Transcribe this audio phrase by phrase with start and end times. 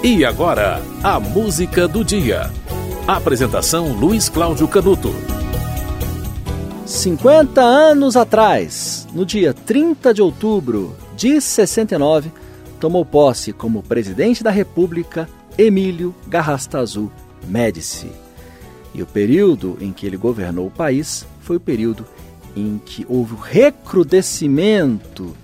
[0.00, 2.52] E agora, a música do dia.
[3.04, 5.12] Apresentação Luiz Cláudio Canuto.
[6.86, 12.30] 50 anos atrás, no dia 30 de outubro de 69,
[12.78, 15.28] tomou posse como presidente da República
[15.58, 17.10] Emílio Garrastazu
[17.48, 18.12] Médici.
[18.94, 22.06] E o período em que ele governou o país foi o período
[22.54, 25.34] em que houve o recrudescimento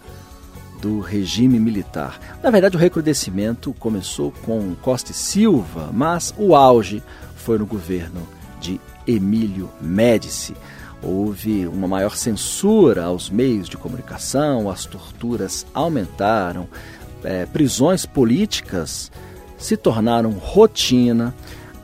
[0.84, 2.20] do regime militar.
[2.42, 7.02] Na verdade, o recrudescimento começou com Costa e Silva, mas o auge
[7.36, 8.20] foi no governo
[8.60, 10.54] de Emílio Médici.
[11.02, 16.68] Houve uma maior censura aos meios de comunicação, as torturas aumentaram,
[17.22, 19.10] é, prisões políticas
[19.56, 21.34] se tornaram rotina,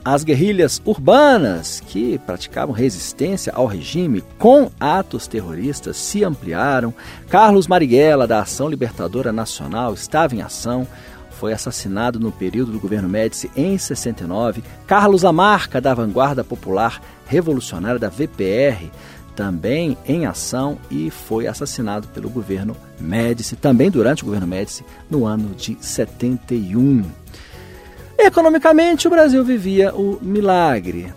[0.05, 6.95] as guerrilhas urbanas, que praticavam resistência ao regime com atos terroristas, se ampliaram.
[7.29, 10.87] Carlos Marighella, da Ação Libertadora Nacional, estava em ação,
[11.31, 14.63] foi assassinado no período do governo Médici em 69.
[14.87, 18.91] Carlos Amarca, da Vanguarda Popular Revolucionária da VPR,
[19.35, 25.25] também em ação e foi assassinado pelo governo Médici, também durante o governo Médici, no
[25.25, 27.20] ano de 71.
[28.23, 31.11] Economicamente, o Brasil vivia o milagre.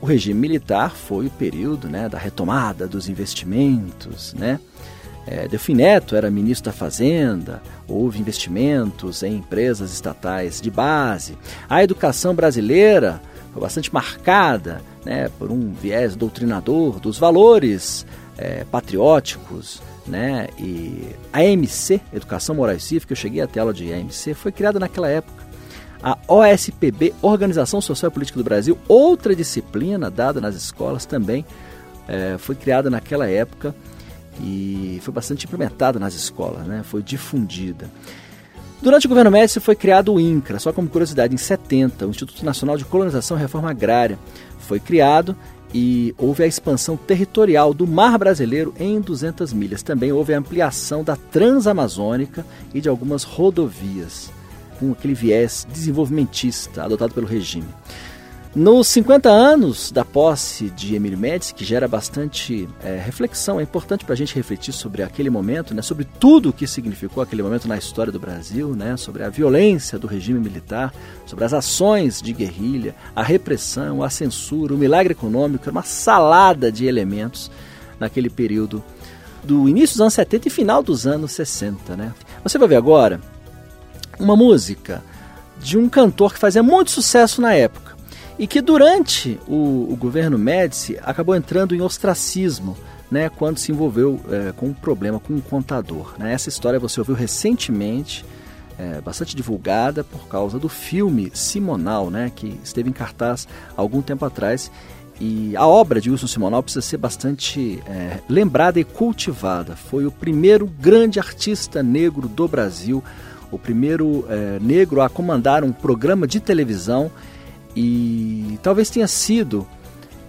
[0.00, 4.34] O regime militar foi o período né, da retomada dos investimentos.
[4.34, 4.58] Né?
[5.24, 11.38] É, Delfim Neto era ministro da Fazenda, houve investimentos em empresas estatais de base.
[11.68, 18.04] A educação brasileira foi bastante marcada né, por um viés doutrinador dos valores
[18.36, 19.80] é, patrióticos.
[20.08, 20.48] Né?
[20.58, 24.80] E a AMC, Educação Moral e Cívica, eu cheguei até aula de AMC, foi criada
[24.80, 25.47] naquela época
[26.02, 31.44] a OSPB, Organização Social e Política do Brasil, outra disciplina dada nas escolas também,
[32.06, 33.74] é, foi criada naquela época
[34.40, 36.82] e foi bastante implementada nas escolas, né?
[36.84, 37.90] foi difundida.
[38.80, 42.44] Durante o governo Médici foi criado o INCRA, só como curiosidade, em 70, o Instituto
[42.44, 44.18] Nacional de Colonização e Reforma Agrária
[44.60, 45.36] foi criado
[45.74, 49.82] e houve a expansão territorial do mar brasileiro em 200 milhas.
[49.82, 54.30] Também houve a ampliação da Transamazônica e de algumas rodovias
[54.78, 57.68] com aquele viés desenvolvimentista adotado pelo regime.
[58.54, 64.06] Nos 50 anos da posse de Emílio Médici, que gera bastante é, reflexão, é importante
[64.06, 67.68] para a gente refletir sobre aquele momento, né, sobre tudo o que significou aquele momento
[67.68, 70.94] na história do Brasil, né, sobre a violência do regime militar,
[71.26, 76.86] sobre as ações de guerrilha, a repressão, a censura, o milagre econômico, uma salada de
[76.86, 77.50] elementos
[78.00, 78.82] naquele período
[79.44, 81.96] do início dos anos 70 e final dos anos 60.
[81.96, 82.14] Né.
[82.42, 83.20] Você vai ver agora
[84.18, 85.02] uma música
[85.60, 87.96] de um cantor que fazia muito sucesso na época
[88.38, 92.76] e que durante o, o governo Médici acabou entrando em ostracismo,
[93.10, 96.14] né, quando se envolveu é, com um problema com um contador.
[96.18, 96.32] Né?
[96.32, 98.24] Essa história você ouviu recentemente,
[98.78, 104.00] é, bastante divulgada por causa do filme Simonal, né, que esteve em cartaz há algum
[104.00, 104.70] tempo atrás.
[105.20, 109.74] E a obra de Wilson Simonal precisa ser bastante é, lembrada e cultivada.
[109.74, 113.02] Foi o primeiro grande artista negro do Brasil
[113.50, 117.10] o primeiro é, negro a comandar um programa de televisão
[117.74, 119.66] e talvez tenha sido,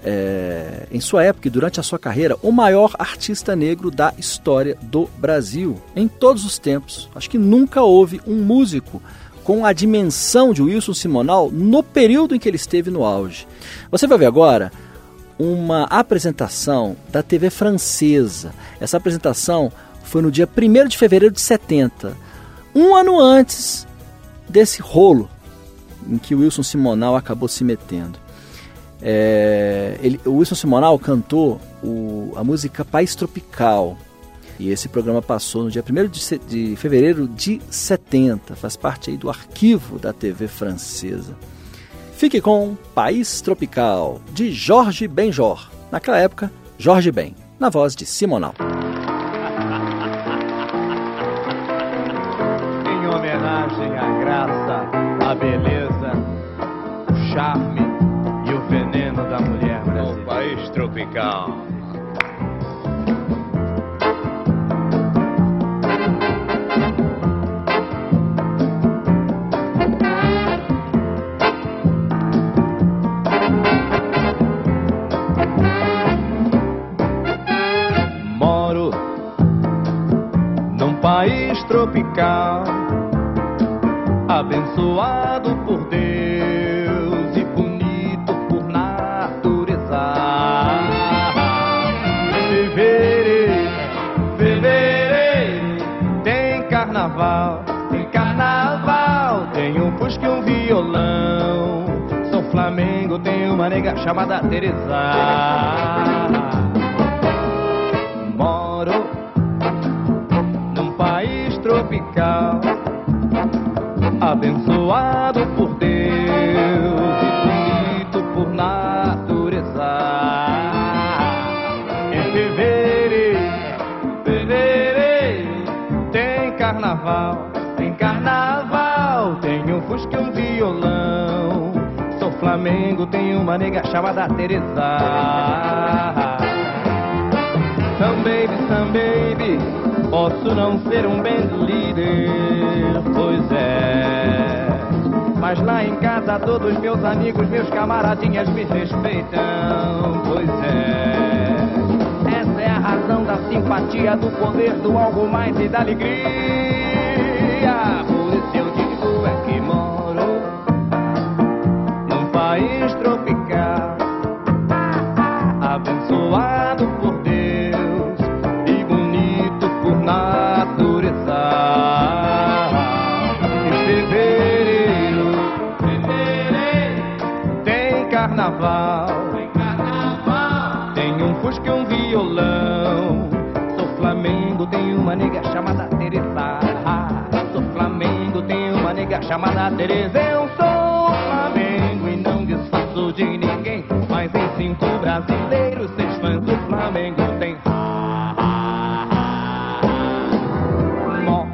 [0.04, 4.78] é, em sua época e durante a sua carreira, o maior artista negro da história
[4.82, 7.10] do Brasil, em todos os tempos.
[7.16, 9.02] Acho que nunca houve um músico
[9.44, 13.48] com a dimensão de Wilson Simonal no período em que ele esteve no auge.
[13.90, 14.72] Você vai ver agora
[15.40, 18.54] uma apresentação da TV francesa.
[18.80, 19.72] Essa apresentação
[20.04, 22.29] foi no dia 1 de fevereiro de 70
[22.74, 23.88] um ano antes
[24.48, 25.30] desse rolo
[26.08, 28.20] em que o Wilson Simonal acabou se metendo.
[29.02, 33.98] É, ele, o Wilson Simonal cantou o, a música País Tropical.
[34.60, 38.56] E esse programa passou no dia 1 de, de fevereiro de 70.
[38.56, 41.38] Faz parte aí do arquivo da TV francesa.
[42.14, 45.70] Fique com País Tropical, de Jorge Benjor.
[45.90, 48.54] Naquela época, Jorge Ben, na voz de Simonal.
[55.40, 56.12] Beleza,
[57.10, 57.80] o charme
[58.46, 60.22] e o veneno da mulher brasileira.
[60.22, 61.69] Um país tropical.
[102.70, 104.76] Flamengo, tenho uma nega chamada Teresa.
[108.38, 108.92] Moro
[110.76, 112.62] num país tropical,
[114.22, 115.79] abençoado por
[132.60, 134.98] Flamengo, tenho uma nega chamada Teresa.
[137.98, 139.58] Some baby, some baby,
[140.10, 144.68] posso não ser um band leader, pois é.
[145.40, 152.42] Mas lá em casa todos meus amigos, meus camaradinhas me respeitam, pois é.
[152.42, 157.29] Essa é a razão da simpatia, do poder, do algo mais e da alegria.
[162.50, 163.96] País tropical,
[165.62, 168.20] abençoado por Deus
[168.66, 171.42] e bonito por natureza.
[173.68, 175.28] Em fevereiro,
[177.64, 179.10] tem carnaval,
[180.96, 183.30] tem tem um fusca e um violão.
[183.78, 186.60] Sou Flamengo, tenho uma nega chamada Teresa.
[187.54, 190.20] Sou Flamengo, tenho uma nega chamada Teresa.
[190.20, 190.79] Eu sou
[194.80, 197.58] Cinco brasileiros, seis fãs do Flamengo tem.
[201.26, 201.46] Mó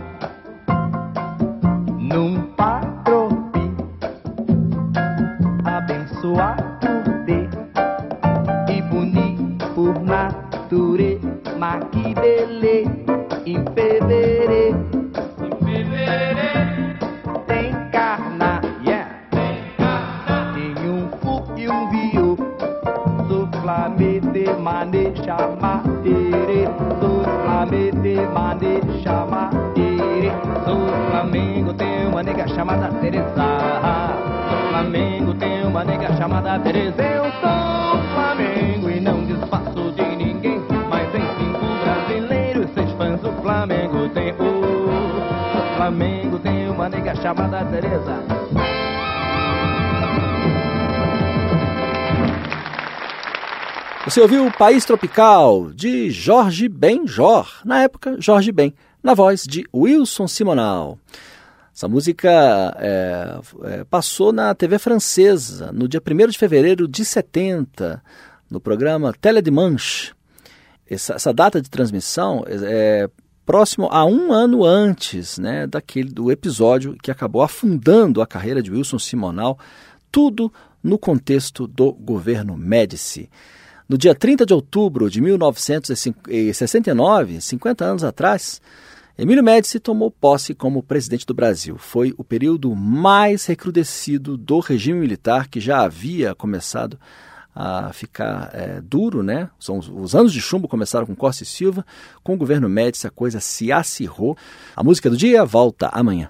[1.97, 3.71] num patropi
[5.65, 6.63] abençoado
[8.69, 11.27] e bonito por natureza,
[11.57, 13.05] mas que beleza
[13.45, 13.63] em
[24.65, 26.65] mane, chama, ere.
[26.99, 30.31] Sou Flamete, mane, chama, ere.
[30.65, 33.45] Sou Flamengo, tem uma nega chamada Teresa.
[34.49, 37.03] Sou Flamengo, tem uma nega chamada Teresa.
[37.03, 40.59] Eu sou Flamengo e não disfarço de ninguém.
[40.89, 45.75] Mas em cinco brasileiros, seis fãs do Flamengo tem o.
[45.77, 48.74] Flamengo, tem uma nega chamada Teresa.
[54.05, 58.71] Você ouviu País Tropical, de Jorge Benjor, na época Jorge Ben,
[59.01, 60.99] na voz de Wilson Simonal.
[61.75, 62.29] Essa música
[62.77, 67.99] é, é, passou na TV francesa no dia 1 de fevereiro de 70,
[68.47, 70.13] no programa Télé Dimanche.
[70.87, 73.09] Essa, essa data de transmissão é, é
[73.43, 78.69] próximo a um ano antes né, daquele do episódio que acabou afundando a carreira de
[78.69, 79.57] Wilson Simonal,
[80.11, 80.53] tudo
[80.83, 83.31] no contexto do governo Médici.
[83.87, 88.59] No dia 30 de outubro de 1969, 50 anos atrás,
[89.15, 91.77] Emílio Médici tomou posse como presidente do Brasil.
[91.77, 96.99] Foi o período mais recrudescido do regime militar que já havia começado
[97.55, 99.51] a ficar é, duro, né?
[99.59, 101.85] São os, os, anos de chumbo começaram com Costa e Silva,
[102.23, 104.35] com o governo Médici a coisa se acirrou.
[104.75, 106.29] A música do dia volta amanhã.